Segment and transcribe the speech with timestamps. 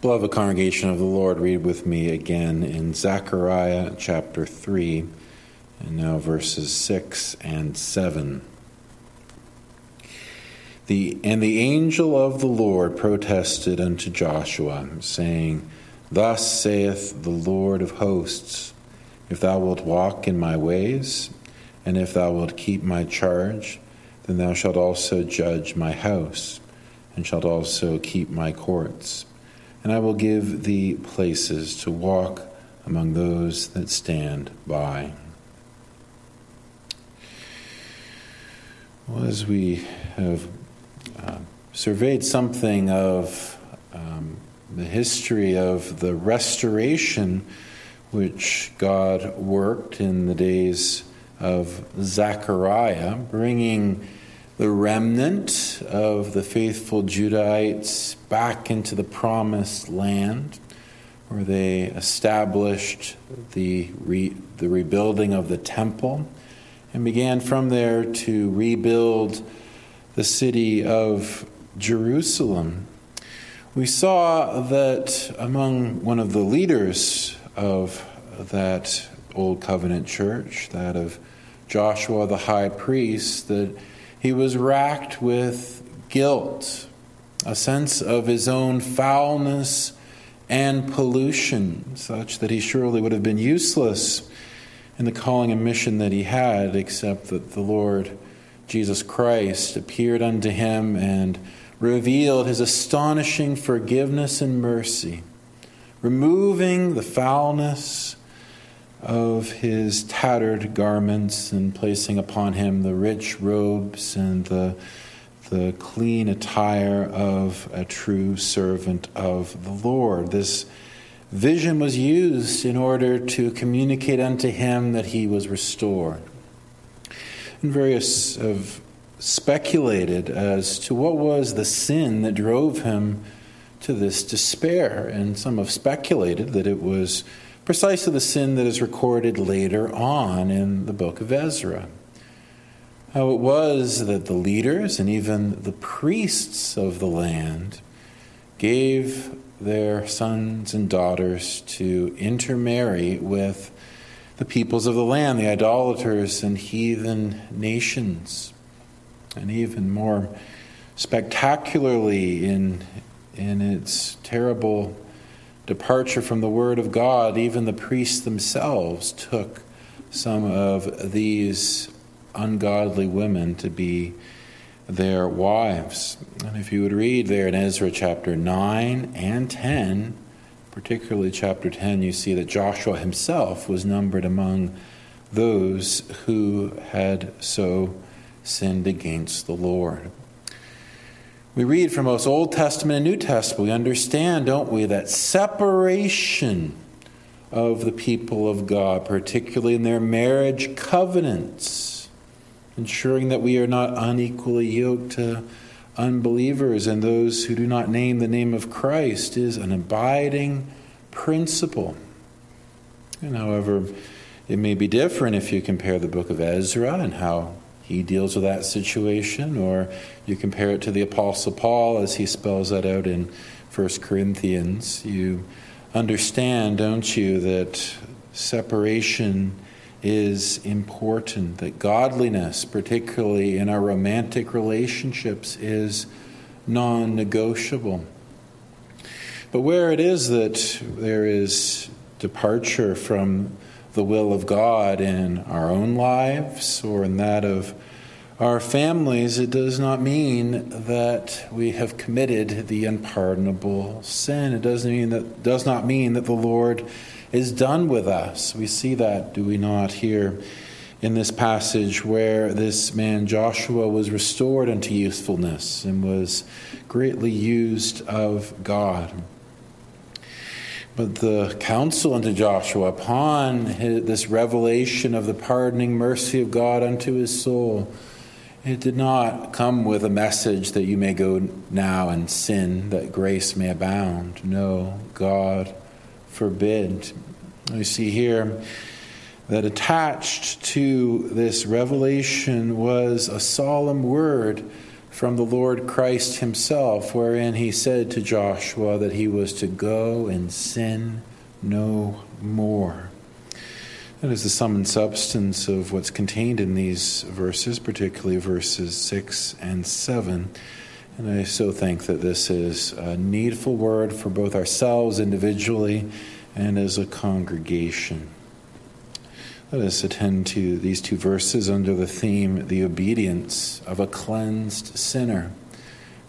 [0.00, 5.04] Beloved congregation of the Lord, read with me again in Zechariah chapter 3,
[5.80, 8.40] and now verses 6 and 7.
[10.86, 15.68] The, and the angel of the Lord protested unto Joshua, saying,
[16.12, 18.72] Thus saith the Lord of hosts,
[19.28, 21.30] If thou wilt walk in my ways,
[21.84, 23.80] and if thou wilt keep my charge,
[24.28, 26.60] then thou shalt also judge my house,
[27.16, 29.24] and shalt also keep my courts
[29.88, 32.42] and I will give thee places to walk
[32.84, 35.12] among those that stand by.
[39.06, 39.76] Well, as we
[40.16, 40.46] have
[41.24, 41.38] uh,
[41.72, 43.58] surveyed something of
[43.94, 44.36] um,
[44.76, 47.46] the history of the restoration
[48.10, 51.02] which God worked in the days
[51.40, 54.06] of Zechariah, bringing
[54.58, 60.58] the remnant of the faithful Judahites back into the promised land,
[61.28, 63.16] where they established
[63.52, 66.28] the, re, the rebuilding of the temple
[66.92, 69.40] and began from there to rebuild
[70.16, 72.88] the city of Jerusalem.
[73.76, 78.04] We saw that among one of the leaders of
[78.50, 79.06] that
[79.36, 81.20] Old Covenant church, that of
[81.68, 83.76] Joshua the high priest, that
[84.20, 86.86] he was racked with guilt,
[87.46, 89.92] a sense of his own foulness
[90.48, 94.28] and pollution, such that he surely would have been useless
[94.98, 98.16] in the calling and mission that he had, except that the Lord
[98.66, 101.38] Jesus Christ appeared unto him and
[101.80, 105.22] revealed his astonishing forgiveness and mercy,
[106.02, 108.16] removing the foulness
[109.02, 114.74] of his tattered garments and placing upon him the rich robes and the,
[115.50, 120.30] the clean attire of a true servant of the Lord.
[120.30, 120.66] This
[121.30, 126.22] vision was used in order to communicate unto him that he was restored.
[127.62, 128.80] And various have
[129.18, 133.24] speculated as to what was the sin that drove him
[133.80, 137.24] to this despair, and some have speculated that it was
[137.68, 141.86] precisely the sin that is recorded later on in the book of Ezra.
[143.12, 147.82] How it was that the leaders and even the priests of the land
[148.56, 153.70] gave their sons and daughters to intermarry with
[154.38, 158.54] the peoples of the land, the idolaters and heathen nations.
[159.36, 160.34] And even more
[160.96, 162.82] spectacularly in,
[163.36, 164.96] in its terrible
[165.68, 169.62] departure from the Word of God, even the priests themselves took
[170.10, 171.90] some of these
[172.34, 174.14] ungodly women to be
[174.88, 176.16] their wives.
[176.42, 180.16] And if you would read there in Ezra chapter 9 and 10,
[180.70, 184.74] particularly chapter 10, you see that Joshua himself was numbered among
[185.30, 187.94] those who had so
[188.42, 190.10] sinned against the Lord.
[191.54, 196.76] We read from both Old Testament and New Testament, we understand, don't we, that separation
[197.50, 202.08] of the people of God, particularly in their marriage covenants,
[202.76, 205.42] ensuring that we are not unequally yoked to
[205.96, 210.70] unbelievers and those who do not name the name of Christ, is an abiding
[211.10, 211.96] principle.
[213.20, 213.82] And however,
[214.46, 217.54] it may be different if you compare the book of Ezra and how
[217.88, 219.88] he deals with that situation, or
[220.26, 223.32] you compare it to the Apostle Paul as he spells that out in
[223.74, 225.06] 1 Corinthians.
[225.06, 225.44] You
[225.94, 227.94] understand, don't you, that
[228.34, 229.58] separation
[230.02, 236.06] is important, that godliness, particularly in our romantic relationships, is
[236.66, 238.04] non negotiable.
[239.50, 241.88] But where it is that there is
[242.18, 243.56] departure from
[243.98, 247.74] the will of God in our own lives or in that of
[248.38, 254.52] our families, it does not mean that we have committed the unpardonable sin.
[254.52, 256.86] It doesn't mean that does not mean that the Lord
[257.32, 258.54] is done with us.
[258.54, 260.40] We see that, do we not, here
[261.02, 266.44] in this passage where this man Joshua was restored unto usefulness and was
[266.86, 269.12] greatly used of God.
[270.98, 276.82] But the counsel unto Joshua upon his, this revelation of the pardoning mercy of God
[276.82, 277.88] unto his soul,
[278.64, 283.12] it did not come with a message that you may go now and sin, that
[283.12, 284.44] grace may abound.
[284.44, 285.72] No, God
[286.26, 287.12] forbid.
[287.72, 288.60] We see here
[289.48, 294.68] that attached to this revelation was a solemn word
[295.18, 300.28] from the Lord Christ Himself, wherein He said to Joshua that he was to go
[300.28, 301.22] and sin
[301.60, 303.10] no more.
[304.20, 309.56] That is the sum and substance of what's contained in these verses, particularly verses 6
[309.60, 310.50] and 7.
[311.18, 316.08] And I so think that this is a needful word for both ourselves individually
[316.54, 318.28] and as a congregation.
[319.70, 324.96] Let us attend to these two verses under the theme the obedience of a cleansed
[324.96, 325.52] sinner.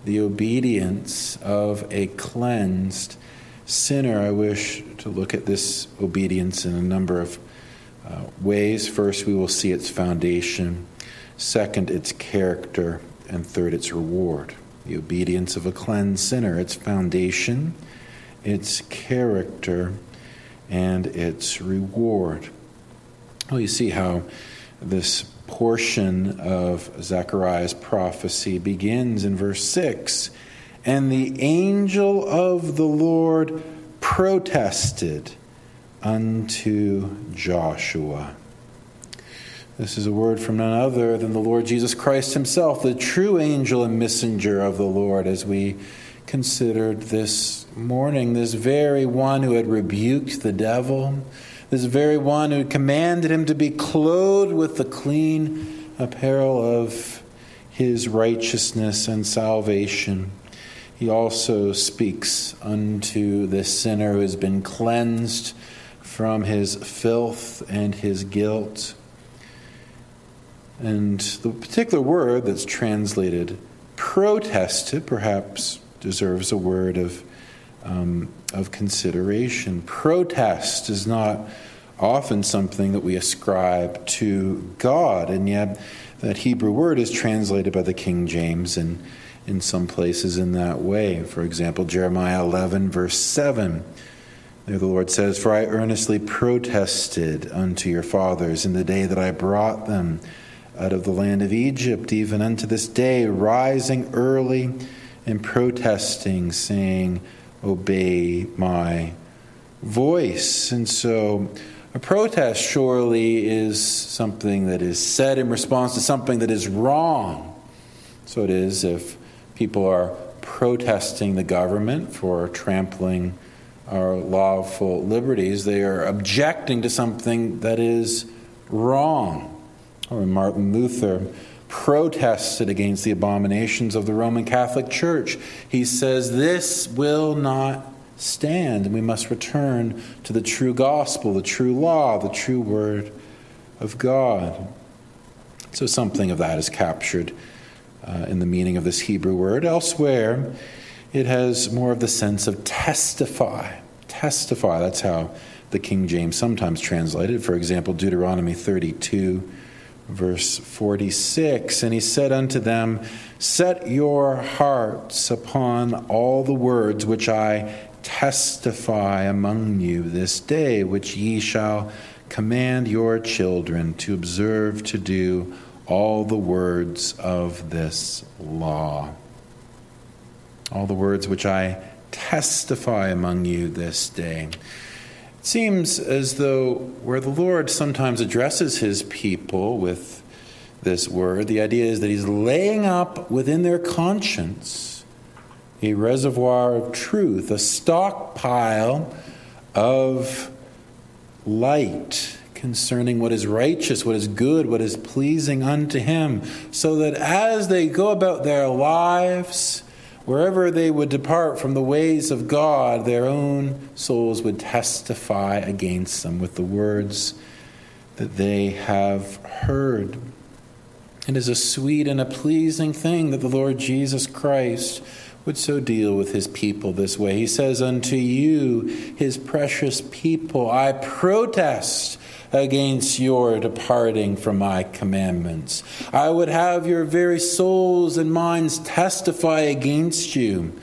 [0.04, 3.16] The obedience of a cleansed
[3.66, 4.20] sinner.
[4.20, 7.40] I wish to look at this obedience in a number of
[8.06, 8.90] uh, ways.
[8.90, 10.86] First, we will see its foundation,
[11.38, 13.00] second, its character,
[13.30, 14.54] and third, its reward
[14.86, 17.74] the obedience of a cleansed sinner, its foundation,
[18.44, 19.94] its character,
[20.70, 22.50] and its reward.
[23.50, 24.22] Well, you see how
[24.80, 30.30] this portion of Zechariah's prophecy begins in verse 6
[30.86, 33.64] And the angel of the Lord
[34.02, 35.32] protested
[36.04, 38.36] unto Joshua.
[39.80, 43.40] This is a word from none other than the Lord Jesus Christ Himself, the true
[43.40, 45.76] angel and messenger of the Lord, as we
[46.28, 51.26] considered this morning, this very one who had rebuked the devil,
[51.70, 57.22] this very one who commanded him to be clothed with the clean apparel of
[57.70, 60.32] his righteousness and salvation.
[60.96, 65.56] He also speaks unto this sinner who has been cleansed
[66.02, 68.96] from his filth and his guilt.
[70.80, 73.58] And the particular word that's translated
[73.96, 77.24] protested perhaps deserves a word of,
[77.90, 79.82] um, of consideration.
[79.82, 81.50] Protest is not
[82.00, 85.80] often something that we ascribe to God, and yet
[86.20, 89.04] that Hebrew word is translated by the King James and
[89.48, 91.24] in some places in that way.
[91.24, 93.84] For example, Jeremiah 11, verse 7.
[94.68, 99.18] There the Lord says, For I earnestly protested unto your fathers in the day that
[99.18, 100.22] I brought them
[100.78, 104.72] out of the land of Egypt, even unto this day, rising early
[105.26, 107.22] and protesting, saying,
[107.64, 109.14] Obey my
[109.82, 110.72] voice.
[110.72, 111.50] And so,
[111.94, 117.60] a protest surely is something that is said in response to something that is wrong.
[118.26, 119.18] So it is if
[119.56, 120.10] people are
[120.42, 123.38] protesting the government for trampling
[123.88, 128.26] our lawful liberties, they are objecting to something that is
[128.70, 129.60] wrong
[130.12, 131.26] or Martin Luther
[131.70, 135.38] protested against the abominations of the Roman Catholic Church.
[135.70, 137.86] He says, This will not
[138.18, 143.14] stand, and we must return to the true gospel, the true law, the true word
[143.80, 144.68] of God.
[145.72, 147.32] So, something of that is captured
[148.04, 149.64] uh, in the meaning of this Hebrew word.
[149.64, 150.54] Elsewhere,
[151.14, 153.80] it has more of the sense of testify.
[154.08, 155.30] Testify, that's how
[155.70, 157.44] the King James sometimes translated.
[157.44, 159.48] For example, Deuteronomy 32
[160.10, 163.02] verse 46 And he said unto them,
[163.38, 171.16] Set your hearts upon all the words which I testify among you this day, which
[171.16, 171.92] ye shall
[172.28, 175.54] command your children to observe to do
[175.86, 179.14] all the words of this law.
[180.72, 184.50] All the words which I testify among you this day.
[185.40, 190.22] It seems as though where the Lord sometimes addresses his people with
[190.82, 195.06] this word, the idea is that he's laying up within their conscience
[195.82, 199.16] a reservoir of truth, a stockpile
[199.74, 200.52] of
[201.46, 206.42] light concerning what is righteous, what is good, what is pleasing unto him,
[206.72, 209.84] so that as they go about their lives,
[210.26, 216.24] Wherever they would depart from the ways of God, their own souls would testify against
[216.24, 217.34] them with the words
[218.18, 220.18] that they have heard.
[221.28, 225.04] It is a sweet and a pleasing thing that the Lord Jesus Christ
[225.46, 227.36] would so deal with his people this way.
[227.36, 228.82] He says, Unto you,
[229.16, 232.20] his precious people, I protest
[232.52, 235.84] against your departing from my commandments.
[236.12, 240.74] I would have your very souls and minds testify against you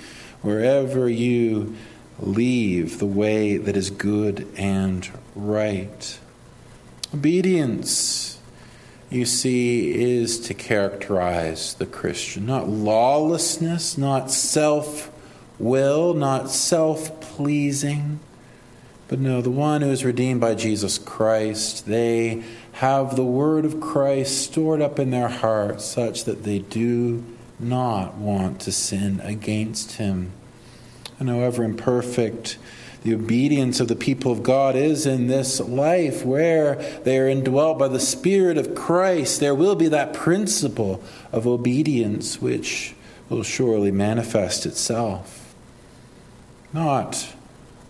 [0.42, 1.74] wherever you
[2.20, 6.18] leave the way that is good and right.
[7.12, 8.38] Obedience,
[9.10, 12.46] you see, is to characterize the Christian.
[12.46, 15.10] Not lawlessness, not self
[15.58, 18.20] will, not self pleasing
[19.08, 23.80] but no, the one who is redeemed by Jesus Christ, they have the word of
[23.80, 27.24] Christ stored up in their hearts such that they do
[27.58, 30.32] not want to sin against him.
[31.18, 32.58] And however imperfect
[33.02, 37.78] the obedience of the people of God is in this life where they are indwelt
[37.78, 42.94] by the Spirit of Christ, there will be that principle of obedience which
[43.28, 45.54] will surely manifest itself.
[46.72, 47.32] Not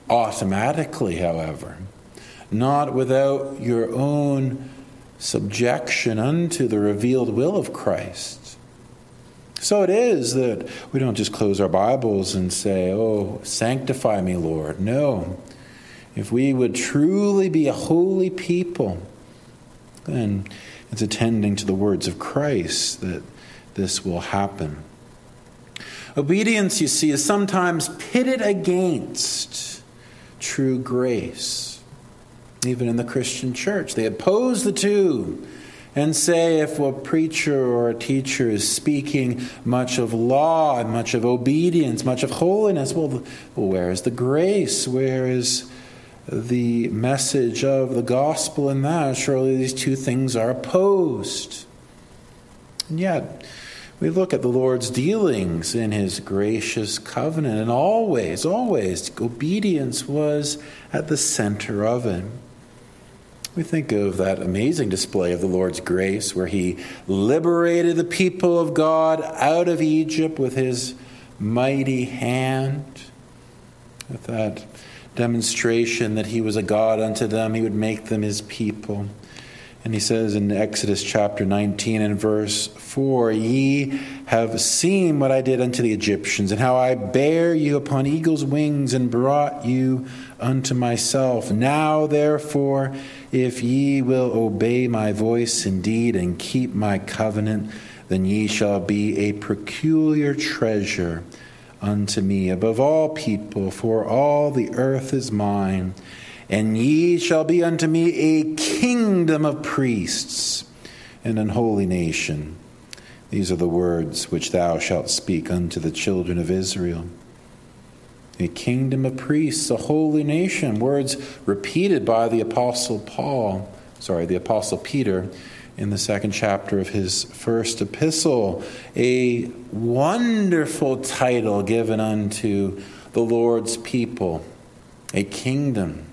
[0.08, 1.78] automatically, however,
[2.50, 4.70] not without your own
[5.18, 8.56] subjection unto the revealed will of Christ.
[9.60, 14.36] So it is that we don't just close our Bibles and say, Oh, sanctify me,
[14.36, 14.78] Lord.
[14.80, 15.40] No.
[16.14, 19.02] If we would truly be a holy people,
[20.04, 20.46] then
[20.92, 23.22] it's attending to the words of Christ that
[23.74, 24.82] this will happen.
[26.16, 29.75] Obedience, you see, is sometimes pitted against
[30.40, 31.80] true grace.
[32.64, 35.46] Even in the Christian church, they oppose the two
[35.96, 41.14] and say if a preacher or a teacher is speaking much of law and much
[41.14, 43.24] of obedience, much of holiness, well,
[43.54, 44.86] where is the grace?
[44.86, 45.70] Where is
[46.28, 49.16] the message of the gospel in that?
[49.16, 51.64] Surely these two things are opposed.
[52.90, 53.42] And yet,
[53.98, 60.58] we look at the Lord's dealings in his gracious covenant, and always, always, obedience was
[60.92, 62.24] at the center of it.
[63.54, 66.76] We think of that amazing display of the Lord's grace where he
[67.06, 70.94] liberated the people of God out of Egypt with his
[71.38, 72.84] mighty hand,
[74.10, 74.66] with that
[75.14, 79.06] demonstration that he was a God unto them, he would make them his people.
[79.86, 85.42] And he says in Exodus chapter 19 and verse 4 Ye have seen what I
[85.42, 90.08] did unto the Egyptians, and how I bare you upon eagle's wings and brought you
[90.40, 91.52] unto myself.
[91.52, 92.96] Now, therefore,
[93.30, 97.70] if ye will obey my voice indeed and keep my covenant,
[98.08, 101.22] then ye shall be a peculiar treasure
[101.80, 105.94] unto me above all people, for all the earth is mine
[106.48, 110.64] and ye shall be unto me a kingdom of priests
[111.24, 112.56] and an holy nation.
[113.30, 117.06] These are the words which thou shalt speak unto the children of Israel.
[118.38, 120.78] A kingdom of priests, a holy nation.
[120.78, 125.28] Words repeated by the Apostle Paul, sorry, the Apostle Peter
[125.76, 128.62] in the second chapter of his first epistle.
[128.94, 132.80] A wonderful title given unto
[133.12, 134.44] the Lord's people,
[135.12, 136.05] a kingdom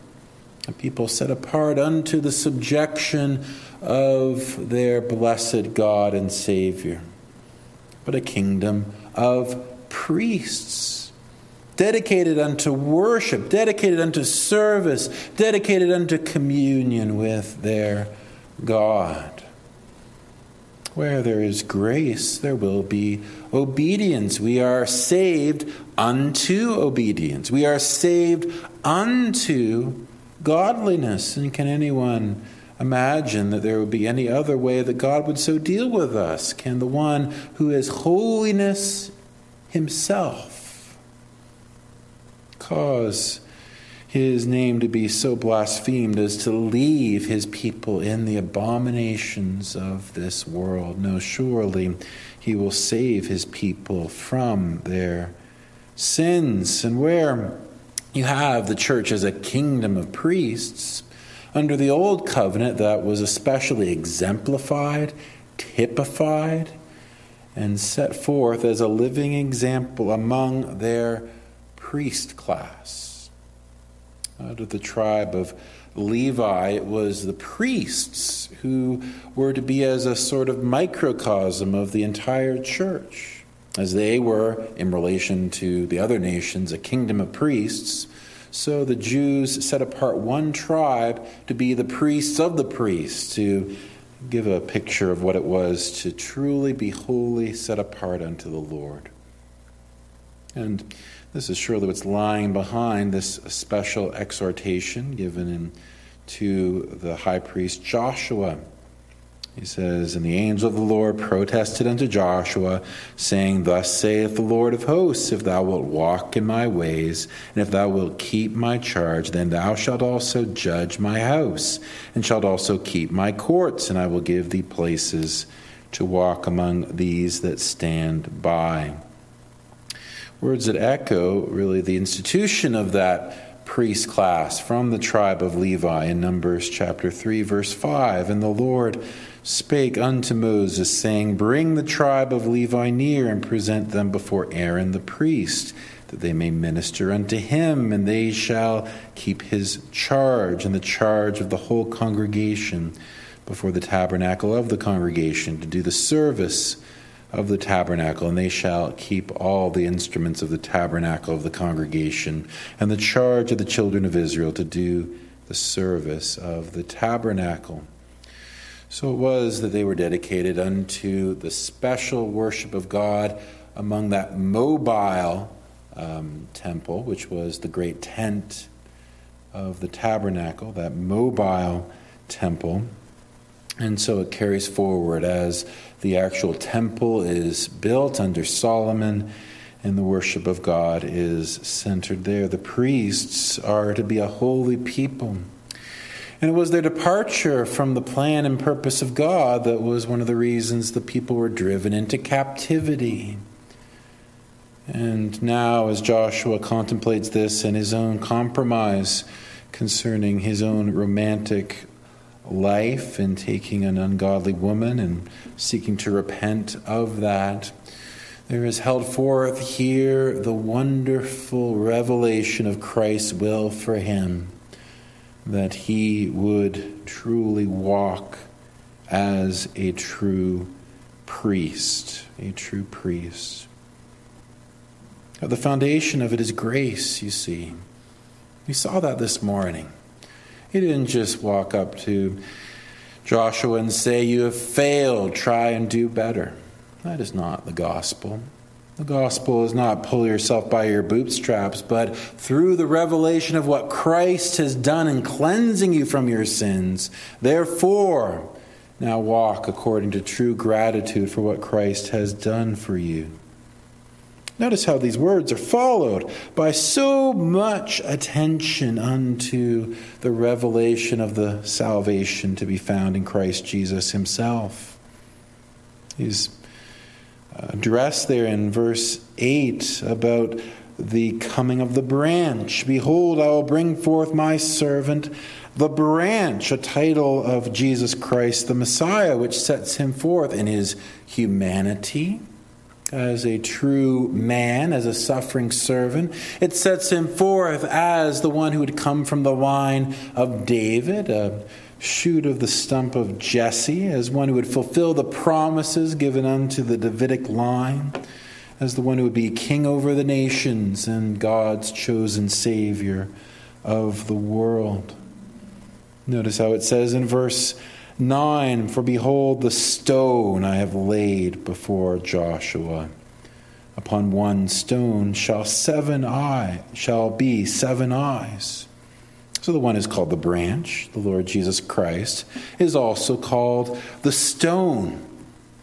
[0.68, 3.44] a people set apart unto the subjection
[3.82, 7.02] of their blessed God and Savior,
[8.06, 11.12] but a kingdom of priests,
[11.76, 18.08] dedicated unto worship, dedicated unto service, dedicated unto communion with their
[18.64, 19.44] God.
[20.94, 24.40] Where there is grace, there will be obedience.
[24.40, 27.50] We are saved unto obedience.
[27.50, 28.54] We are saved
[28.84, 30.03] unto
[30.44, 31.38] godliness.
[31.38, 32.44] And can anyone
[32.80, 36.54] imagine that there would be any other way that God would so deal with us?
[36.54, 39.12] Can the one who is holiness
[39.70, 40.98] himself
[42.60, 43.40] cause
[44.08, 50.14] his name to be so blasphemed as to leave his people in the abominations of
[50.14, 51.00] this world?
[51.00, 51.96] No, surely
[52.40, 55.34] he will save his people from their
[55.96, 56.84] sins.
[56.84, 57.58] And where
[58.14, 61.04] you have the church as a kingdom of priests.
[61.56, 65.14] Under the old covenant, that was especially exemplified,
[65.58, 66.72] typified,
[67.56, 71.24] and set forth as a living example among their
[71.76, 73.30] priest class.
[74.40, 75.54] Out of the tribe of
[75.96, 79.02] Levi, it was the priests who
[79.36, 83.43] were to be as a sort of microcosm of the entire church
[83.78, 88.08] as they were, in relation to the other nations, a kingdom of priests.
[88.52, 93.76] So the Jews set apart one tribe to be the priests of the priests, to
[94.30, 98.58] give a picture of what it was to truly be wholly set apart unto the
[98.58, 99.10] Lord.
[100.56, 100.94] And
[101.34, 105.72] this is surely what's lying behind this special exhortation given in,
[106.26, 108.60] to the high priest Joshua.
[109.56, 112.82] He says, And the angel of the Lord protested unto Joshua,
[113.16, 117.62] saying, Thus saith the Lord of hosts, If thou wilt walk in my ways, and
[117.62, 121.80] if thou wilt keep my charge, then thou shalt also judge my house,
[122.16, 125.46] and shalt also keep my courts, and I will give thee places
[125.92, 128.96] to walk among these that stand by.
[130.42, 136.06] Words that echo really the institution of that priest class from the tribe of Levi
[136.06, 138.30] in Numbers chapter 3, verse 5.
[138.30, 139.02] And the Lord
[139.44, 144.92] spake unto Moses, saying, Bring the tribe of Levi near and present them before Aaron
[144.92, 145.74] the priest,
[146.08, 151.42] that they may minister unto him, and they shall keep his charge and the charge
[151.42, 152.94] of the whole congregation
[153.46, 156.78] before the tabernacle of the congregation to do the service
[157.34, 161.50] of the tabernacle, and they shall keep all the instruments of the tabernacle of the
[161.50, 162.48] congregation,
[162.80, 167.86] and the charge of the children of Israel to do the service of the tabernacle.
[168.94, 173.42] So it was that they were dedicated unto the special worship of God
[173.76, 175.52] among that mobile
[175.96, 178.68] um, temple, which was the great tent
[179.52, 181.92] of the tabernacle, that mobile
[182.28, 182.84] temple.
[183.80, 185.66] And so it carries forward as
[186.02, 189.32] the actual temple is built under Solomon
[189.84, 192.48] and the worship of God is centered there.
[192.48, 195.40] The priests are to be a holy people.
[196.42, 200.22] And it was their departure from the plan and purpose of God that was one
[200.22, 203.38] of the reasons the people were driven into captivity.
[204.88, 209.24] And now, as Joshua contemplates this and his own compromise
[209.72, 211.86] concerning his own romantic
[212.46, 217.72] life and taking an ungodly woman and seeking to repent of that,
[218.50, 224.50] there is held forth here the wonderful revelation of Christ's will for him
[225.46, 228.38] that he would truly walk
[229.10, 230.68] as a true
[231.26, 233.68] priest, a true priest.
[235.42, 237.74] The foundation of it is grace, you see.
[238.68, 239.92] We saw that this morning.
[240.72, 242.40] He didn't just walk up to
[243.26, 246.54] Joshua and say, You have failed, try and do better.
[247.04, 248.40] That is not the gospel.
[248.96, 253.90] The gospel is not pull yourself by your bootstraps, but through the revelation of what
[253.90, 257.10] Christ has done in cleansing you from your sins.
[257.42, 258.50] Therefore,
[259.00, 263.32] now walk according to true gratitude for what Christ has done for you.
[264.60, 271.64] Notice how these words are followed by so much attention unto the revelation of the
[271.64, 275.00] salvation to be found in Christ Jesus himself.
[276.16, 276.50] He's
[277.56, 280.60] addressed there in verse 8 about
[281.00, 282.86] the coming of the branch.
[282.86, 285.30] Behold, I will bring forth my servant,
[285.76, 290.96] the branch, a title of Jesus Christ, the Messiah, which sets him forth in his
[291.26, 292.42] humanity
[293.12, 296.34] as a true man, as a suffering servant.
[296.60, 301.30] It sets him forth as the one who would come from the line of David,
[301.30, 301.64] a
[302.04, 306.84] shoot of the stump of Jesse, as one who would fulfill the promises given unto
[306.84, 308.12] the Davidic line,
[308.78, 313.30] as the one who would be king over the nations and God's chosen Savior
[313.86, 315.16] of the world.
[316.28, 317.80] Notice how it says in verse
[318.20, 323.10] 9 For behold, the stone I have laid before Joshua.
[323.96, 328.88] Upon one stone shall seven eye shall be seven eyes.
[329.64, 332.46] So the one is called the branch, the Lord Jesus Christ,
[332.80, 335.26] is also called the stone.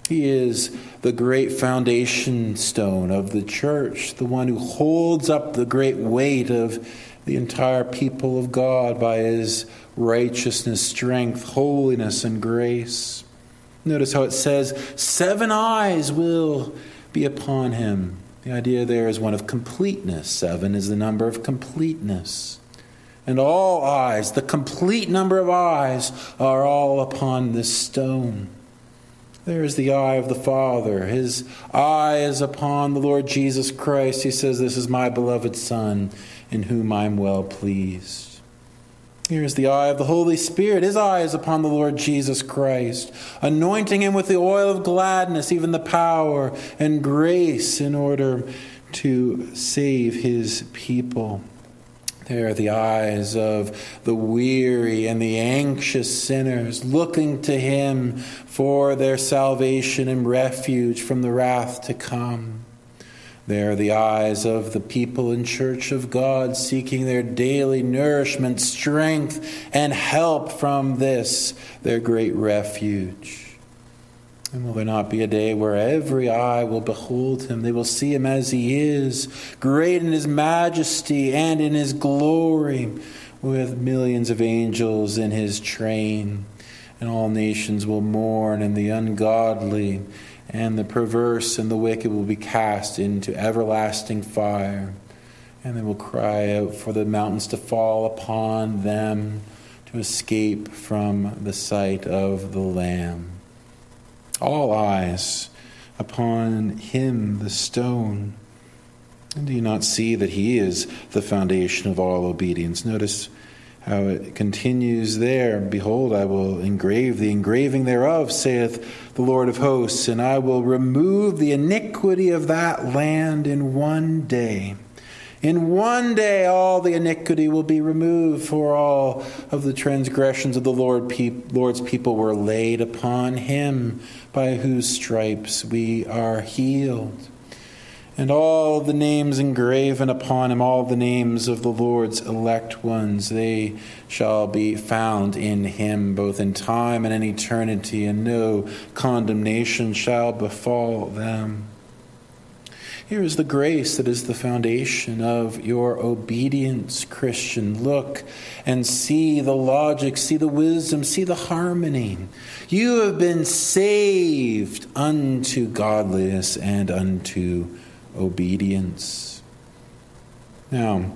[0.07, 5.65] He is the great foundation stone of the church, the one who holds up the
[5.65, 6.87] great weight of
[7.25, 9.65] the entire people of God by his
[9.97, 13.25] righteousness, strength, holiness, and grace.
[13.87, 16.75] Notice how it says, Seven eyes will
[17.15, 18.19] be upon him.
[18.43, 20.29] The idea there is one of completeness.
[20.29, 22.60] Seven is the number of completeness
[23.27, 28.49] and all eyes, the complete number of eyes, are all upon this stone.
[29.45, 31.07] There is the eye of the Father.
[31.07, 34.23] His eye is upon the Lord Jesus Christ.
[34.23, 36.11] He says, This is my beloved Son,
[36.51, 38.31] in whom I am well pleased.
[39.31, 40.83] Here is the eye of the Holy Spirit.
[40.83, 45.53] His eye is upon the Lord Jesus Christ, anointing him with the oil of gladness,
[45.53, 48.43] even the power and grace in order
[48.93, 51.43] to save his people.
[52.31, 58.95] There are the eyes of the weary and the anxious sinners looking to Him for
[58.95, 62.65] their salvation and refuge from the wrath to come.
[63.49, 68.61] There are the eyes of the people in Church of God seeking their daily nourishment,
[68.61, 73.50] strength, and help from this, their great refuge.
[74.53, 77.63] And will there not be a day where every eye will behold him?
[77.63, 79.29] They will see him as he is,
[79.61, 82.93] great in his majesty and in his glory,
[83.43, 86.47] with millions of angels in his train.
[87.01, 90.03] And all nations will mourn, and the ungodly
[90.49, 94.93] and the perverse and the wicked will be cast into everlasting fire.
[95.63, 99.43] And they will cry out for the mountains to fall upon them
[99.87, 103.40] to escape from the sight of the Lamb.
[104.41, 105.51] All eyes
[105.99, 108.35] upon him, the stone.
[109.37, 112.85] And do you not see that he is the foundation of all obedience?
[112.85, 113.29] Notice
[113.83, 115.61] how it continues there.
[115.61, 120.63] Behold, I will engrave the engraving thereof, saith the Lord of hosts, and I will
[120.63, 124.77] remove the iniquity of that land in one day.
[125.43, 130.65] In one day, all the iniquity will be removed, for all of the transgressions of
[130.65, 134.01] the Lord pe- Lord's people were laid upon him,
[134.35, 137.29] by whose stripes we are healed.
[138.19, 143.31] And all the names engraven upon him, all the names of the Lord's elect ones,
[143.31, 149.95] they shall be found in him, both in time and in eternity, and no condemnation
[149.95, 151.70] shall befall them.
[153.11, 157.83] Here is the grace that is the foundation of your obedience, Christian.
[157.83, 158.23] Look
[158.65, 162.19] and see the logic, see the wisdom, see the harmony.
[162.69, 167.77] You have been saved unto godliness and unto
[168.17, 169.43] obedience.
[170.71, 171.13] Now,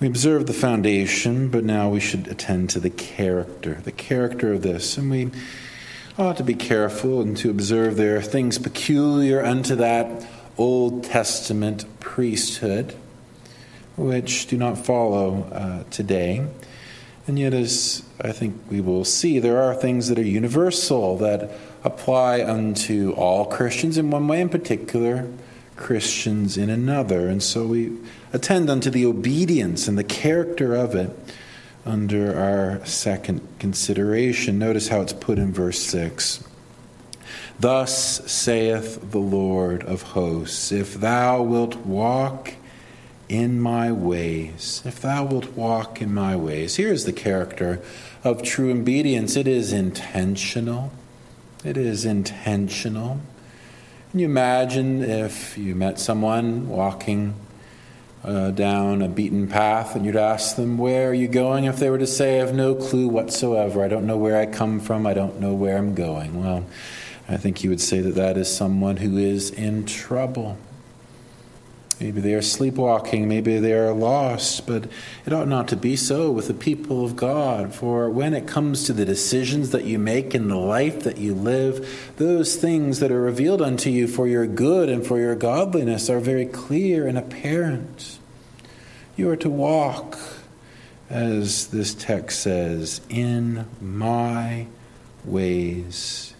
[0.00, 4.62] we observe the foundation, but now we should attend to the character, the character of
[4.62, 4.96] this.
[4.96, 5.30] And we
[6.16, 11.84] ought to be careful and to observe there are things peculiar unto that Old Testament
[12.00, 12.94] priesthood,
[13.96, 16.46] which do not follow uh, today.
[17.26, 21.50] And yet, as I think we will see, there are things that are universal that
[21.82, 25.28] apply unto all Christians in one way, in particular,
[25.76, 27.28] Christians in another.
[27.28, 27.96] And so we
[28.32, 31.10] attend unto the obedience and the character of it
[31.86, 34.58] under our second consideration.
[34.58, 36.44] Notice how it's put in verse 6.
[37.58, 42.54] Thus saith the Lord of hosts, if thou wilt walk
[43.28, 46.76] in my ways, if thou wilt walk in my ways.
[46.76, 47.80] Here's the character
[48.22, 50.92] of true obedience it is intentional.
[51.64, 53.20] It is intentional.
[54.10, 57.34] Can you imagine if you met someone walking
[58.22, 61.64] uh, down a beaten path and you'd ask them, Where are you going?
[61.64, 64.46] If they were to say, I have no clue whatsoever, I don't know where I
[64.46, 66.42] come from, I don't know where I'm going.
[66.42, 66.64] Well,
[67.28, 70.58] I think you would say that that is someone who is in trouble.
[72.00, 74.88] Maybe they are sleepwalking, maybe they are lost, but
[75.24, 77.72] it ought not to be so with the people of God.
[77.72, 81.34] For when it comes to the decisions that you make in the life that you
[81.34, 86.10] live, those things that are revealed unto you for your good and for your godliness
[86.10, 88.18] are very clear and apparent.
[89.16, 90.18] You are to walk,
[91.08, 94.66] as this text says, in my
[95.24, 96.33] ways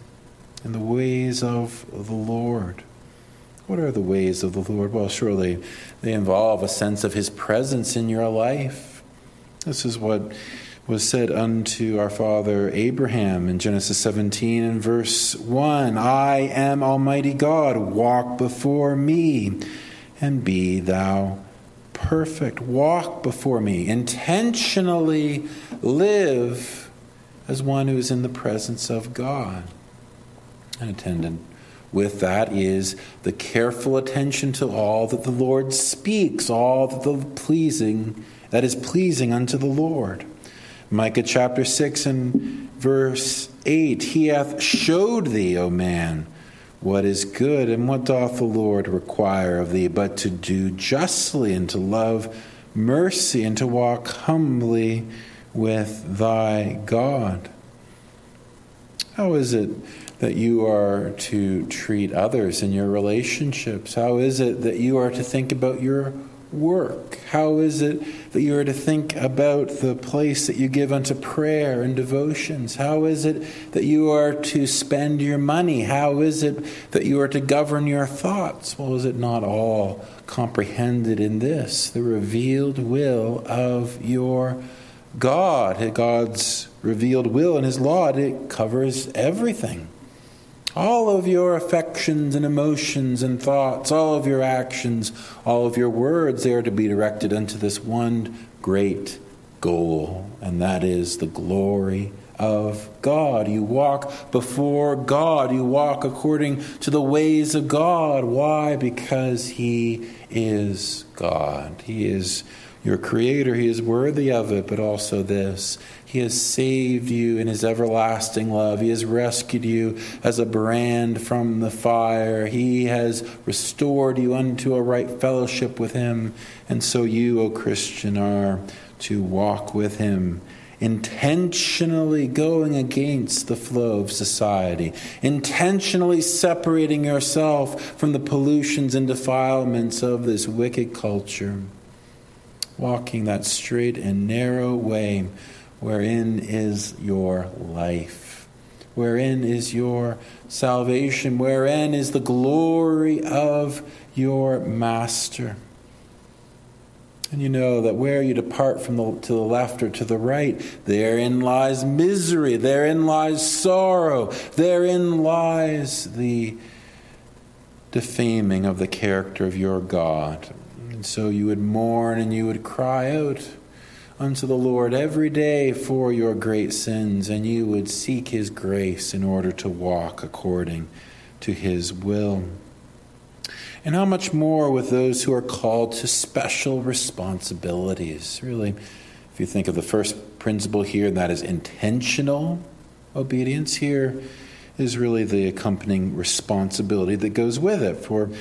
[0.65, 2.83] in the ways of the Lord.
[3.67, 4.91] What are the ways of the Lord?
[4.91, 5.63] Well, surely
[6.01, 9.03] they involve a sense of His presence in your life.
[9.63, 10.33] This is what
[10.87, 17.33] was said unto our father Abraham in Genesis 17 and verse 1 I am Almighty
[17.33, 19.59] God, walk before me
[20.19, 21.39] and be thou
[21.93, 22.59] perfect.
[22.59, 23.87] Walk before me.
[23.87, 25.47] Intentionally
[25.81, 26.89] live
[27.47, 29.63] as one who is in the presence of God
[30.81, 31.41] attendant
[31.91, 37.25] with that is the careful attention to all that the Lord speaks, all that the
[37.35, 40.25] pleasing that is pleasing unto the Lord.
[40.91, 46.27] Micah chapter 6 and verse 8 He hath showed thee, O man,
[46.81, 51.53] what is good, and what doth the Lord require of thee, but to do justly,
[51.53, 52.35] and to love
[52.75, 55.07] mercy, and to walk humbly
[55.53, 57.49] with thy God.
[59.13, 59.69] How is it
[60.19, 63.95] that you are to treat others in your relationships?
[63.95, 66.13] How is it that you are to think about your
[66.51, 67.19] work?
[67.31, 71.13] How is it that you are to think about the place that you give unto
[71.13, 72.75] prayer and devotions?
[72.75, 75.83] How is it that you are to spend your money?
[75.83, 78.77] How is it that you are to govern your thoughts?
[78.79, 84.63] Well, is it not all comprehended in this, the revealed will of your
[85.19, 85.93] God?
[85.93, 89.89] God's revealed will and His law, it covers everything
[90.75, 95.11] all of your affections and emotions and thoughts, all of your actions,
[95.45, 99.19] all of your words, they are to be directed unto this one great
[99.61, 103.47] goal, and that is the glory of God.
[103.47, 105.51] You walk before God.
[105.51, 108.25] You walk according to the ways of God.
[108.25, 108.75] Why?
[108.75, 111.81] Because He is God.
[111.85, 112.43] He is
[112.85, 113.55] your Creator.
[113.55, 115.77] He is worthy of it, but also this
[116.15, 118.79] he has saved you in His everlasting love.
[118.79, 122.45] He has rescued you as a brand from the fire.
[122.47, 126.33] He has restored you unto a right fellowship with Him.
[126.69, 128.61] And so you, O Christian, are
[128.99, 130.39] to walk with Him
[130.79, 140.01] intentionally going against the flow of society, intentionally separating yourself from the pollutions and defilements
[140.01, 141.61] of this wicked culture,
[142.77, 145.27] walking that straight and narrow way
[145.79, 148.47] wherein is your life,
[148.95, 153.81] wherein is your salvation, wherein is the glory of
[154.15, 155.55] your Master.
[157.31, 160.17] And you know that where you depart from the, to the left or to the
[160.17, 166.55] right, therein lies misery, therein lies sorrow, therein lies the
[167.91, 170.53] defaming of the character of your God.
[171.05, 173.47] And so you would mourn and you would cry out
[174.19, 179.13] unto the Lord every day for your great sins, and you would seek his grace
[179.13, 180.87] in order to walk according
[181.41, 182.45] to his will.
[183.85, 188.39] And how much more with those who are called to special responsibilities?
[188.41, 188.69] Really,
[189.31, 192.63] if you think of the first principle here, that is intentional
[193.15, 194.23] obedience, here
[194.79, 197.97] is really the accompanying responsibility that goes with it.
[197.97, 198.31] For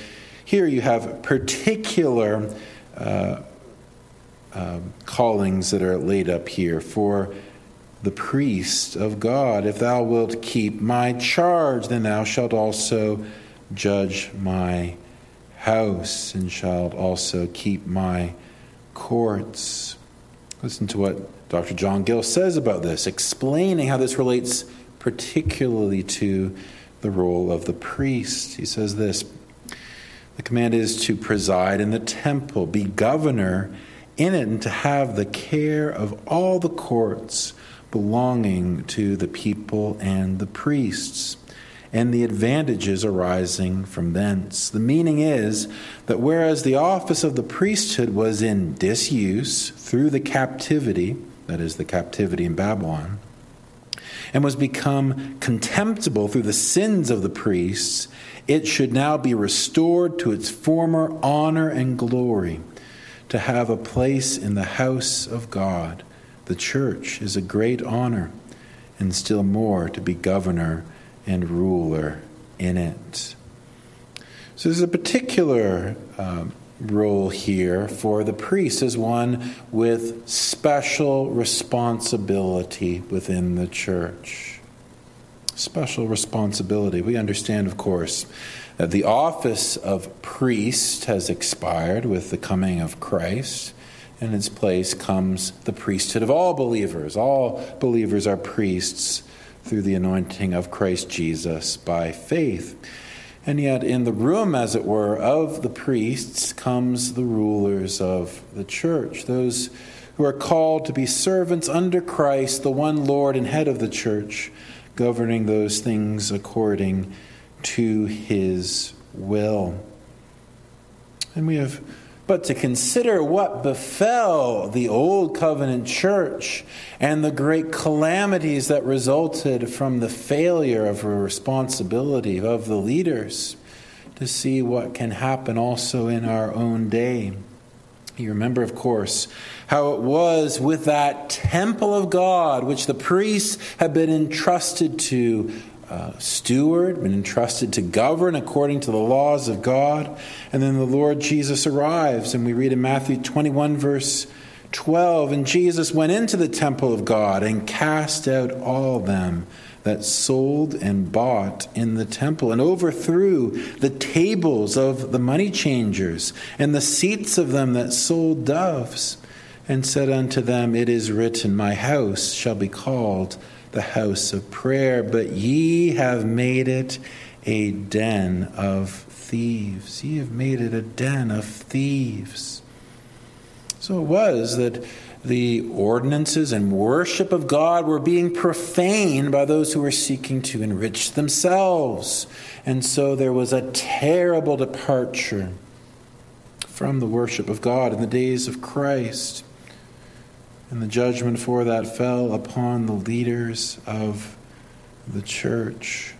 [0.45, 2.55] here you have particular
[2.97, 3.43] uh,
[4.53, 7.35] uh, callings that are laid up here for
[8.03, 9.67] the priest of God.
[9.67, 13.25] If thou wilt keep my charge, then thou shalt also
[13.73, 14.97] judge my
[15.57, 18.35] house and shalt also keep my
[18.93, 19.97] courts.
[20.63, 21.75] Listen to what Dr.
[21.75, 24.65] John Gill says about this, explaining how this relates
[24.99, 26.55] particularly to
[27.01, 28.57] the role of the priest.
[28.57, 29.25] He says this
[30.37, 33.71] The command is to preside in the temple, be governor
[34.17, 37.53] in it, and to have the care of all the courts
[37.91, 41.37] belonging to the people and the priests
[41.95, 44.69] and the advantages arising from thence.
[44.69, 45.69] The meaning is
[46.07, 51.17] that whereas the office of the priesthood was in disuse through the captivity,
[51.47, 53.21] that is, the captivity in Babylon,
[54.33, 58.09] and was become contemptible through the sins of the priests,
[58.47, 62.61] it should now be restored to its former honor and glory,
[63.29, 66.03] to have a place in the house of God.
[66.45, 68.31] The church is a great honor,
[68.99, 70.85] and still more to be governor
[71.27, 72.21] and ruler
[72.59, 73.35] in it.
[74.57, 76.45] So there's a particular uh,
[76.81, 84.54] role here for the priest as one with special responsibility within the church.
[85.57, 87.01] Special responsibility.
[87.01, 88.27] We understand, of course,
[88.77, 93.73] that the office of priest has expired with the coming of Christ.
[94.21, 97.17] In its place comes the priesthood of all believers.
[97.17, 99.23] All believers are priests
[99.63, 102.77] through the anointing of Christ Jesus by faith.
[103.47, 108.43] And yet, in the room, as it were, of the priests comes the rulers of
[108.55, 109.71] the church, those
[110.17, 113.89] who are called to be servants under Christ, the one Lord and head of the
[113.89, 114.51] church,
[114.97, 117.13] governing those things according
[117.63, 119.79] to his will.
[121.35, 121.81] And we have
[122.27, 126.65] but to consider what befell the Old Covenant church
[126.99, 133.57] and the great calamities that resulted from the failure of responsibility of the leaders,
[134.15, 137.33] to see what can happen also in our own day.
[138.17, 139.27] You remember, of course,
[139.67, 145.53] how it was with that temple of God, which the priests had been entrusted to
[145.91, 150.17] uh, steward, been entrusted to govern according to the laws of God.
[150.53, 154.29] And then the Lord Jesus arrives, and we read in Matthew 21, verse
[154.71, 159.47] 12 And Jesus went into the temple of God and cast out all them
[159.85, 166.33] that sold and bought in the temple, and overthrew the tables of the money changers
[166.59, 169.19] and the seats of them that sold doves,
[169.69, 173.37] and said unto them, It is written, My house shall be called
[173.73, 176.99] the house of prayer, but ye have made it
[177.47, 180.05] a den of thieves.
[180.05, 182.63] Ye have made it a den of thieves.
[183.81, 184.83] So it was that
[185.25, 190.63] the ordinances and worship of God were being profaned by those who were seeking to
[190.63, 192.27] enrich themselves.
[192.67, 195.53] And so there was a terrible departure
[196.67, 199.45] from the worship of God in the days of Christ.
[200.71, 204.37] And the judgment for that fell upon the leaders of
[205.07, 206.15] the church.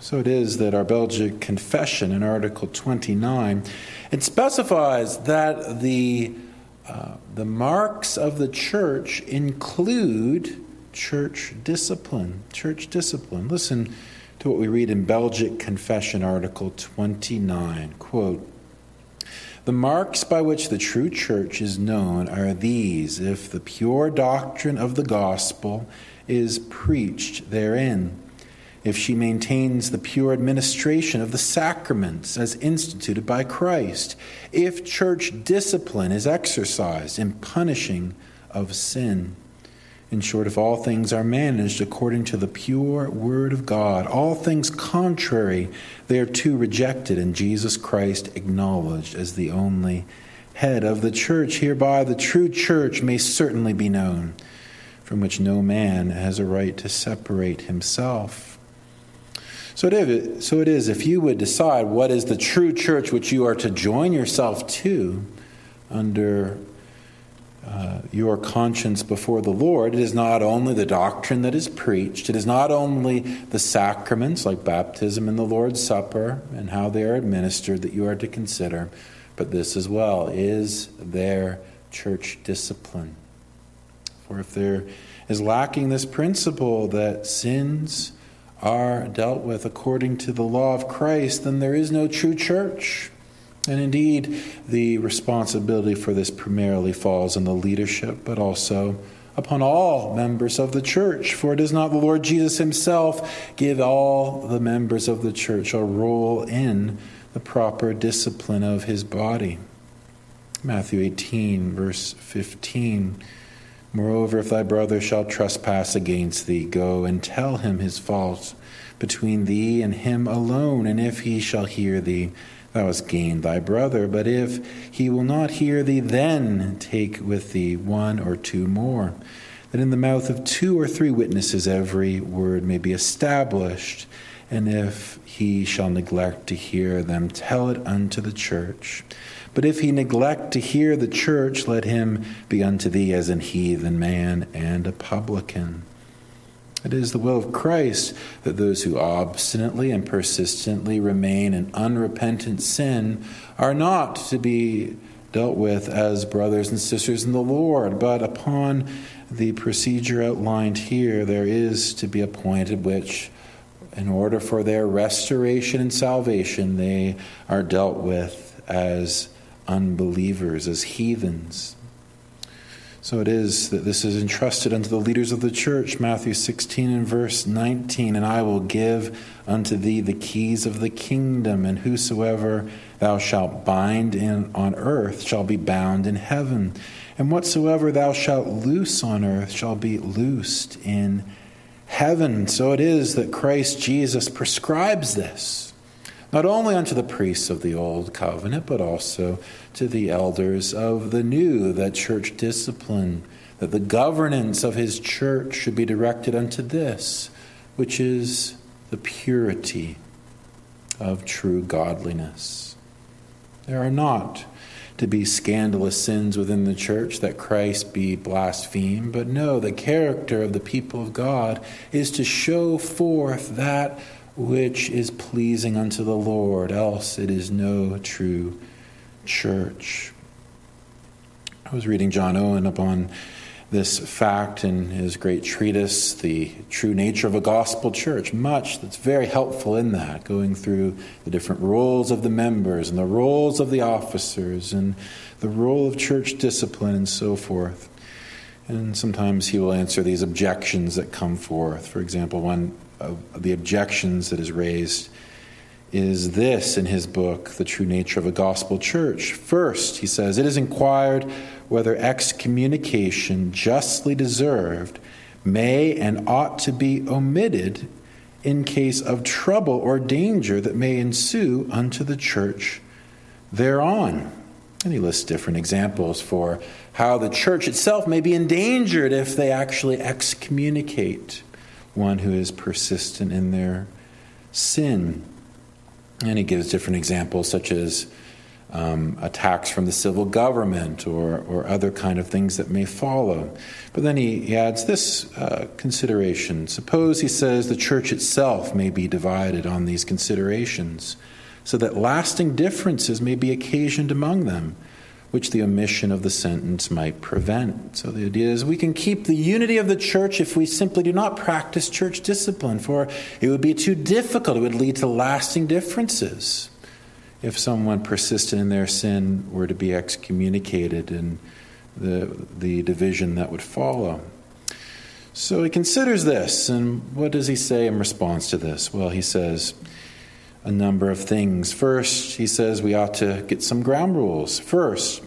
[0.00, 3.62] So it is that our Belgic confession in Article 29
[4.10, 6.34] it specifies that the
[6.86, 12.42] uh, the marks of the church include church discipline.
[12.52, 13.48] Church discipline.
[13.48, 13.94] Listen
[14.40, 17.94] to what we read in Belgic Confession, Article 29.
[17.98, 18.50] Quote
[19.64, 24.78] The marks by which the true church is known are these if the pure doctrine
[24.78, 25.86] of the gospel
[26.26, 28.21] is preached therein,
[28.84, 34.16] if she maintains the pure administration of the sacraments as instituted by Christ,
[34.50, 38.14] if church discipline is exercised in punishing
[38.50, 39.36] of sin.
[40.10, 44.34] In short, if all things are managed according to the pure word of God, all
[44.34, 45.70] things contrary
[46.08, 50.04] thereto rejected, and Jesus Christ acknowledged as the only
[50.54, 54.34] head of the church, hereby the true church may certainly be known,
[55.02, 58.51] from which no man has a right to separate himself.
[59.74, 63.10] So it, is, so it is, if you would decide what is the true church
[63.10, 65.24] which you are to join yourself to
[65.90, 66.58] under
[67.66, 72.28] uh, your conscience before the Lord, it is not only the doctrine that is preached,
[72.28, 77.04] it is not only the sacraments like baptism and the Lord's Supper and how they
[77.04, 78.90] are administered that you are to consider,
[79.36, 83.16] but this as well is their church discipline.
[84.26, 84.84] For if there
[85.28, 88.12] is lacking this principle that sins
[88.62, 93.10] are dealt with according to the law of Christ, then there is no true church.
[93.68, 98.98] And indeed, the responsibility for this primarily falls on the leadership, but also
[99.36, 101.34] upon all members of the church.
[101.34, 105.78] For does not the Lord Jesus himself give all the members of the church a
[105.78, 106.98] role in
[107.32, 109.58] the proper discipline of his body?
[110.64, 113.22] Matthew 18, verse 15.
[113.94, 118.54] Moreover, if thy brother shall trespass against thee, go and tell him his fault
[118.98, 120.86] between thee and him alone.
[120.86, 122.32] And if he shall hear thee,
[122.72, 124.08] thou hast gained thy brother.
[124.08, 129.14] But if he will not hear thee, then take with thee one or two more,
[129.72, 134.06] that in the mouth of two or three witnesses every word may be established.
[134.50, 139.02] And if he shall neglect to hear them, tell it unto the church.
[139.54, 143.40] But if he neglect to hear the church, let him be unto thee as an
[143.40, 145.82] heathen man and a publican.
[146.84, 152.60] It is the will of Christ that those who obstinately and persistently remain in unrepentant
[152.60, 153.24] sin
[153.58, 154.96] are not to be
[155.30, 158.88] dealt with as brothers and sisters in the Lord, but upon
[159.30, 163.30] the procedure outlined here, there is to be a point at which,
[163.96, 167.16] in order for their restoration and salvation, they
[167.48, 169.28] are dealt with as
[169.72, 171.76] unbelievers, as heathens.
[173.04, 176.88] So it is that this is entrusted unto the leaders of the church, Matthew 16
[176.88, 178.14] and verse 19.
[178.14, 183.64] And I will give unto thee the keys of the kingdom, and whosoever thou shalt
[183.64, 186.74] bind in on earth shall be bound in heaven,
[187.18, 191.24] and whatsoever thou shalt loose on earth shall be loosed in
[191.86, 192.46] heaven.
[192.46, 195.71] So it is that Christ Jesus prescribes this
[196.32, 199.38] not only unto the priests of the old covenant, but also
[199.74, 203.22] to the elders of the new, that church discipline,
[203.58, 207.30] that the governance of his church should be directed unto this,
[207.76, 208.56] which is
[208.90, 209.96] the purity
[210.98, 212.76] of true godliness.
[213.66, 214.44] There are not
[214.98, 220.42] to be scandalous sins within the church, that Christ be blasphemed, but no, the character
[220.42, 223.98] of the people of God is to show forth that
[224.36, 228.58] which is pleasing unto the Lord, else it is no true
[229.24, 230.12] church.
[231.70, 233.10] I was reading John Owen upon
[233.70, 238.34] this fact in his great treatise, The True Nature of a Gospel Church.
[238.34, 242.98] Much that's very helpful in that, going through the different roles of the members and
[242.98, 244.94] the roles of the officers and
[245.40, 247.88] the role of church discipline and so forth.
[248.68, 251.86] And sometimes he will answer these objections that come forth.
[251.86, 255.08] For example, one of the objections that is raised
[255.92, 259.32] is this in his book, The True Nature of a Gospel Church.
[259.32, 261.30] First, he says, it is inquired
[261.68, 264.98] whether excommunication justly deserved
[265.44, 267.88] may and ought to be omitted
[268.42, 272.80] in case of trouble or danger that may ensue unto the church
[273.52, 274.32] thereon.
[274.84, 276.60] And he lists different examples for
[276.94, 281.42] how the church itself may be endangered if they actually excommunicate
[281.94, 283.86] one who is persistent in their
[284.52, 285.24] sin.
[286.24, 288.06] And he gives different examples, such as
[288.72, 293.54] um, attacks from the civil government or, or other kind of things that may follow.
[293.92, 296.66] But then he, he adds this uh, consideration.
[296.68, 301.16] Suppose, he says, the church itself may be divided on these considerations,
[301.64, 304.76] so that lasting differences may be occasioned among them
[305.32, 307.96] which the omission of the sentence might prevent.
[307.96, 311.02] So the idea is we can keep the unity of the church if we simply
[311.02, 313.08] do not practice church discipline, for
[313.40, 314.58] it would be too difficult.
[314.58, 316.68] It would lead to lasting differences
[317.40, 321.38] if someone persisted in their sin were to be excommunicated and
[321.96, 324.20] the, the division that would follow.
[325.32, 328.92] So he considers this, and what does he say in response to this?
[328.92, 329.72] Well, he says
[330.64, 331.72] a number of things.
[331.72, 334.58] First, he says we ought to get some ground rules.
[334.58, 335.22] First,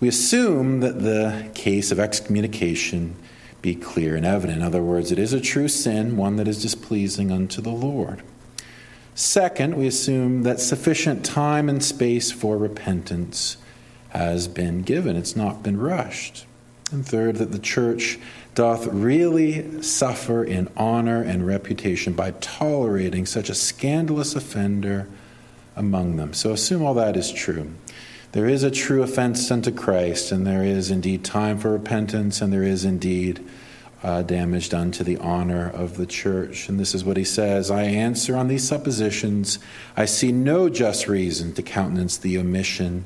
[0.00, 3.16] we assume that the case of excommunication
[3.62, 4.58] be clear and evident.
[4.58, 8.22] In other words, it is a true sin, one that is displeasing unto the Lord.
[9.14, 13.56] Second, we assume that sufficient time and space for repentance
[14.10, 16.46] has been given, it's not been rushed.
[16.92, 18.18] And third, that the church
[18.54, 25.08] doth really suffer in honor and reputation by tolerating such a scandalous offender
[25.74, 26.32] among them.
[26.32, 27.72] So assume all that is true.
[28.32, 32.52] There is a true offense unto Christ, and there is indeed time for repentance, and
[32.52, 33.44] there is indeed
[34.02, 36.68] uh, damage done to the honor of the church.
[36.68, 39.58] And this is what he says I answer on these suppositions.
[39.96, 43.04] I see no just reason to countenance the omission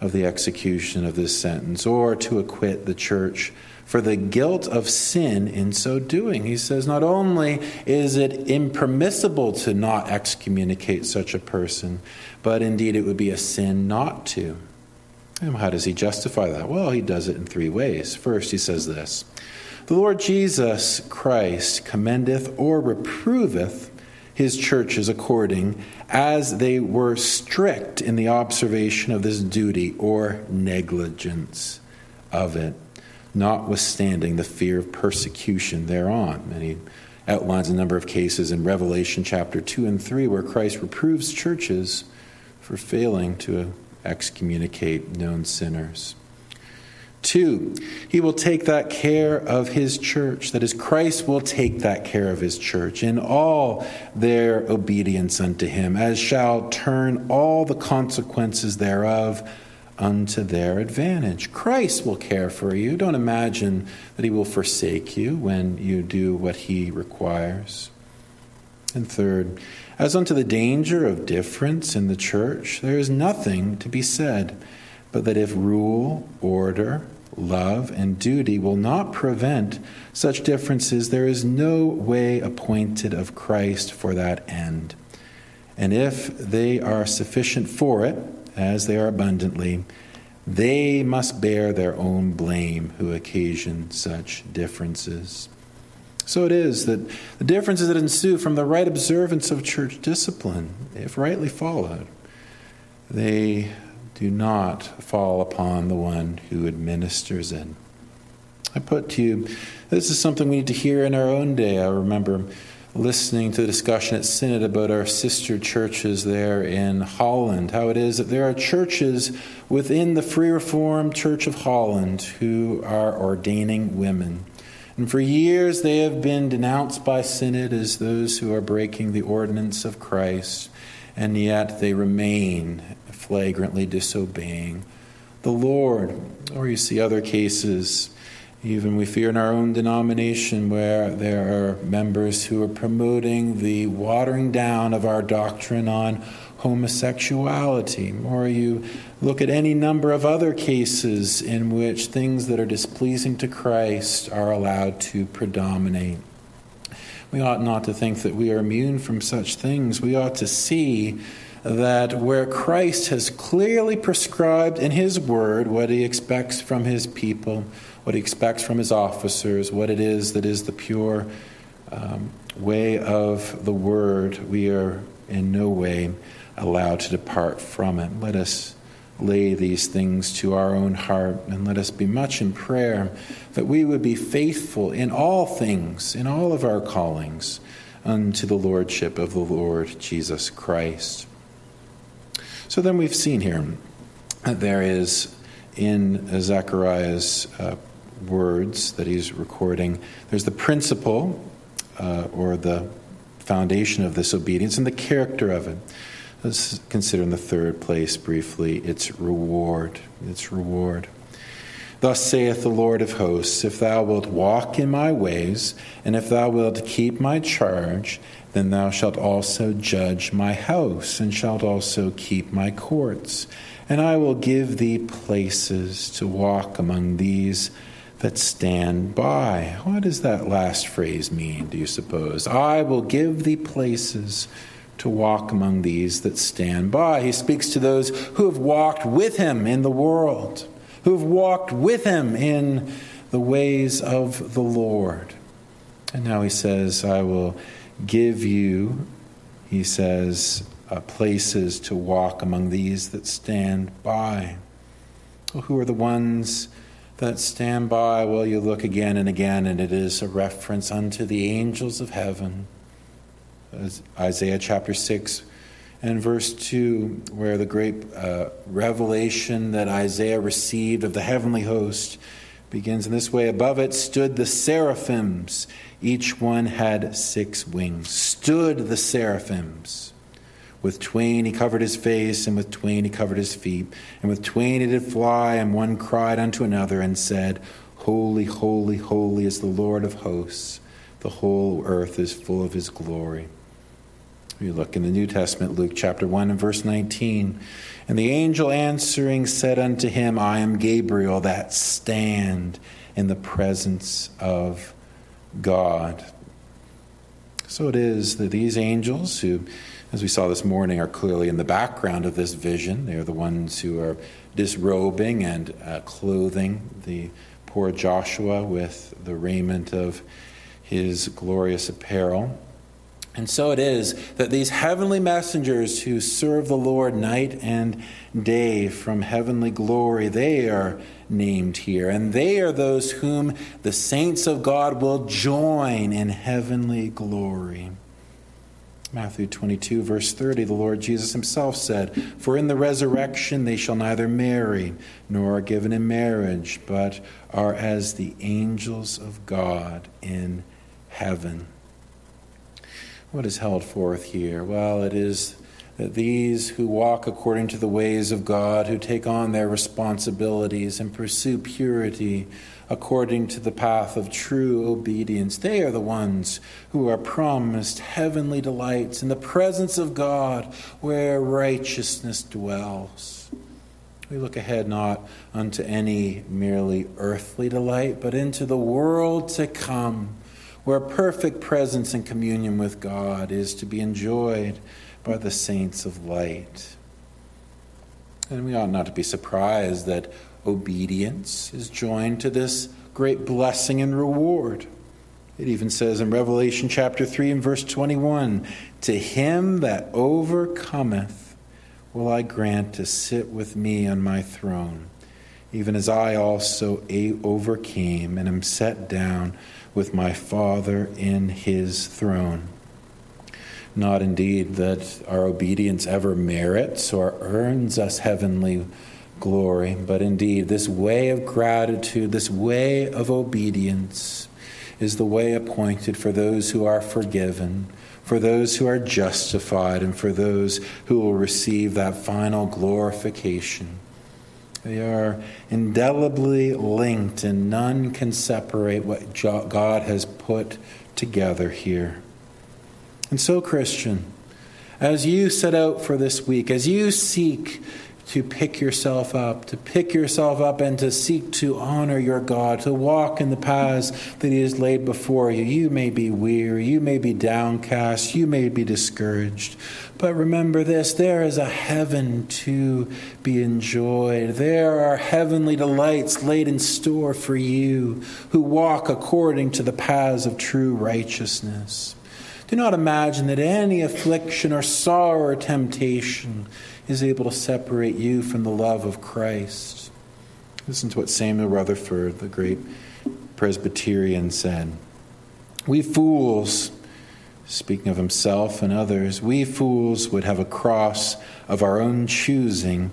[0.00, 3.52] of the execution of this sentence or to acquit the church
[3.84, 6.44] for the guilt of sin in so doing.
[6.44, 12.00] He says, not only is it impermissible to not excommunicate such a person,
[12.42, 14.56] but indeed it would be a sin not to.
[15.40, 16.68] And how does he justify that?
[16.68, 18.14] Well, he does it in three ways.
[18.14, 19.24] First, he says this
[19.86, 23.89] The Lord Jesus Christ commendeth or reproveth
[24.40, 25.78] his churches according
[26.08, 31.78] as they were strict in the observation of this duty or negligence
[32.32, 32.74] of it
[33.34, 36.50] notwithstanding the fear of persecution thereon.
[36.54, 36.78] And he
[37.28, 42.04] outlines a number of cases in Revelation chapter 2 and 3 where Christ reproves churches
[42.62, 43.74] for failing to
[44.06, 46.14] excommunicate known sinners.
[47.22, 47.74] Two,
[48.08, 50.52] he will take that care of his church.
[50.52, 55.66] That is, Christ will take that care of his church in all their obedience unto
[55.66, 59.48] him, as shall turn all the consequences thereof
[59.98, 61.52] unto their advantage.
[61.52, 62.96] Christ will care for you.
[62.96, 67.90] Don't imagine that he will forsake you when you do what he requires.
[68.94, 69.60] And third,
[69.98, 74.56] as unto the danger of difference in the church, there is nothing to be said,
[75.12, 77.06] but that if rule, order,
[77.36, 79.78] love, and duty will not prevent
[80.12, 84.94] such differences, there is no way appointed of Christ for that end.
[85.76, 88.16] And if they are sufficient for it,
[88.56, 89.84] as they are abundantly,
[90.46, 95.48] they must bear their own blame who occasion such differences.
[96.26, 100.74] So it is that the differences that ensue from the right observance of church discipline,
[100.94, 102.06] if rightly followed,
[103.10, 103.72] they
[104.20, 107.66] do not fall upon the one who administers it.
[108.74, 109.48] I put to you,
[109.88, 111.78] this is something we need to hear in our own day.
[111.78, 112.44] I remember
[112.94, 117.96] listening to the discussion at Synod about our sister churches there in Holland, how it
[117.96, 119.34] is that there are churches
[119.70, 124.44] within the Free Reformed Church of Holland who are ordaining women.
[124.98, 129.22] And for years they have been denounced by Synod as those who are breaking the
[129.22, 130.68] ordinance of Christ,
[131.16, 132.82] and yet they remain
[133.30, 134.84] flagrantly disobeying
[135.42, 136.20] the Lord.
[136.52, 138.10] Or you see other cases
[138.64, 143.86] even we fear in our own denomination where there are members who are promoting the
[143.86, 146.16] watering down of our doctrine on
[146.58, 148.12] homosexuality.
[148.24, 148.84] Or you
[149.22, 154.28] look at any number of other cases in which things that are displeasing to Christ
[154.32, 156.18] are allowed to predominate.
[157.30, 160.02] We ought not to think that we are immune from such things.
[160.02, 161.20] We ought to see
[161.62, 167.64] that where Christ has clearly prescribed in His Word what He expects from His people,
[168.04, 171.26] what he expects from his officers, what it is that is the pure
[171.92, 174.38] um, way of the word.
[174.50, 176.12] We are in no way
[176.56, 178.10] allowed to depart from it.
[178.20, 178.74] Let us
[179.18, 183.10] lay these things to our own heart and let us be much in prayer
[183.52, 187.60] that we would be faithful in all things, in all of our callings,
[188.02, 191.26] unto the Lordship of the Lord Jesus Christ.
[192.70, 193.66] So then we've seen here
[194.44, 195.34] that there is
[195.74, 197.74] in Zechariah's uh,
[198.28, 199.98] words that he's recording.
[200.28, 201.44] There's the principle
[201.98, 202.88] uh, or the
[203.40, 205.78] foundation of this obedience and the character of it.
[206.44, 209.98] Let's consider in the third place briefly its reward.
[210.24, 211.08] Its reward.
[211.98, 216.28] Thus saith the Lord of hosts If thou wilt walk in my ways, and if
[216.28, 218.20] thou wilt keep my charge,
[218.52, 223.46] then thou shalt also judge my house, and shalt also keep my courts.
[223.88, 227.70] And I will give thee places to walk among these
[228.20, 229.76] that stand by.
[229.84, 232.46] What does that last phrase mean, do you suppose?
[232.46, 234.46] I will give thee places
[234.98, 237.22] to walk among these that stand by.
[237.22, 240.68] He speaks to those who have walked with him in the world,
[241.04, 242.92] who have walked with him in
[243.30, 245.32] the ways of the Lord.
[246.12, 247.56] And now he says, I will
[248.06, 249.06] give you,
[249.68, 254.56] he says, uh, places to walk among these that stand by.
[255.54, 256.68] Well, who are the ones
[257.18, 258.24] that stand by?
[258.24, 262.10] Well, you look again and again, and it is a reference unto the angels of
[262.10, 262.66] heaven
[263.72, 265.42] As Isaiah chapter 6
[266.02, 272.18] and verse 2, where the great uh, revelation that Isaiah received of the heavenly host
[272.70, 275.66] begins in this way Above it stood the seraphims,
[276.00, 278.08] each one had six wings.
[278.08, 280.12] Stood the seraphims.
[280.82, 283.92] With twain he covered his face, and with twain he covered his feet,
[284.22, 287.60] and with twain he did fly, and one cried unto another and said,
[287.96, 290.80] Holy, holy, holy is the Lord of hosts.
[291.20, 293.48] The whole earth is full of his glory.
[294.60, 297.58] We look in the New Testament, Luke chapter 1 and verse 19.
[298.06, 302.78] And the angel answering said unto him, I am Gabriel that stand
[303.16, 304.92] in the presence of
[305.62, 306.22] God.
[307.68, 309.64] So it is that these angels, who,
[310.12, 313.24] as we saw this morning, are clearly in the background of this vision, they are
[313.24, 314.18] the ones who are
[314.56, 317.30] disrobing and uh, clothing the
[317.64, 320.20] poor Joshua with the raiment of
[320.82, 322.58] his glorious apparel.
[323.40, 328.04] And so it is that these heavenly messengers who serve the Lord night and
[328.38, 332.10] day from heavenly glory, they are named here.
[332.10, 337.92] And they are those whom the saints of God will join in heavenly glory.
[339.10, 343.96] Matthew 22, verse 30, the Lord Jesus himself said, For in the resurrection they shall
[343.96, 344.92] neither marry
[345.30, 347.20] nor are given in marriage, but
[347.54, 350.62] are as the angels of God in
[351.08, 351.68] heaven.
[353.32, 354.64] What is held forth here?
[354.64, 355.54] Well, it is
[355.98, 360.98] that these who walk according to the ways of God, who take on their responsibilities
[360.98, 362.48] and pursue purity
[362.88, 366.58] according to the path of true obedience, they are the ones
[366.90, 370.64] who are promised heavenly delights in the presence of God
[371.00, 373.48] where righteousness dwells.
[374.28, 380.39] We look ahead not unto any merely earthly delight, but into the world to come
[380.90, 384.76] where perfect presence and communion with God is to be enjoyed
[385.22, 386.96] by the saints of light.
[388.50, 390.32] And we ought not to be surprised that
[390.66, 394.88] obedience is joined to this great blessing and reward.
[395.58, 398.66] It even says in Revelation chapter 3 and verse 21
[399.02, 401.54] To him that overcometh
[402.12, 405.06] will I grant to sit with me on my throne,
[405.72, 407.04] even as I also
[407.44, 409.56] overcame and am set down
[409.94, 412.68] with my Father in his throne.
[413.96, 418.86] Not indeed that our obedience ever merits or earns us heavenly
[419.40, 424.48] glory, but indeed this way of gratitude, this way of obedience,
[425.00, 427.86] is the way appointed for those who are forgiven,
[428.22, 433.99] for those who are justified, and for those who will receive that final glorification.
[434.82, 440.78] They are indelibly linked, and none can separate what God has put
[441.16, 442.22] together here.
[443.30, 444.24] And so, Christian,
[444.98, 447.82] as you set out for this week, as you seek
[448.30, 452.78] to pick yourself up, to pick yourself up and to seek to honor your God,
[452.82, 455.64] to walk in the paths that He has laid before you.
[455.64, 459.74] You may be weary, you may be downcast, you may be discouraged.
[460.16, 463.10] But remember this there is a heaven to
[463.42, 464.50] be enjoyed.
[464.50, 470.46] There are heavenly delights laid in store for you who walk according to the paths
[470.46, 472.14] of true righteousness.
[472.68, 476.68] Do not imagine that any affliction or sorrow or temptation
[477.08, 480.10] is able to separate you from the love of Christ.
[480.86, 482.78] Listen to what Samuel Rutherford, the great
[483.56, 484.92] Presbyterian, said.
[485.86, 486.90] We fools,
[487.66, 491.36] speaking of himself and others, we fools would have a cross
[491.68, 493.12] of our own choosing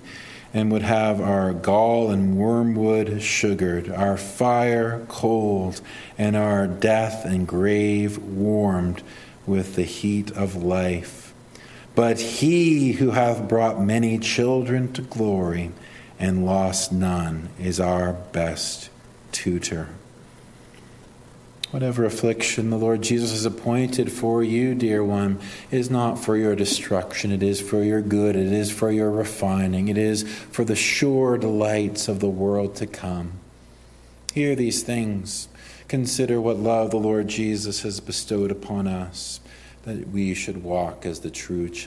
[0.54, 5.80] and would have our gall and wormwood sugared, our fire cold,
[6.16, 9.02] and our death and grave warmed
[9.46, 11.17] with the heat of life.
[11.98, 15.72] But he who hath brought many children to glory
[16.16, 18.88] and lost none is our best
[19.32, 19.88] tutor.
[21.72, 25.40] Whatever affliction the Lord Jesus has appointed for you, dear one,
[25.72, 27.32] is not for your destruction.
[27.32, 28.36] It is for your good.
[28.36, 29.88] It is for your refining.
[29.88, 33.32] It is for the sure delights of the world to come.
[34.34, 35.48] Hear these things.
[35.88, 39.40] Consider what love the Lord Jesus has bestowed upon us
[39.88, 41.86] that we should walk as the true children.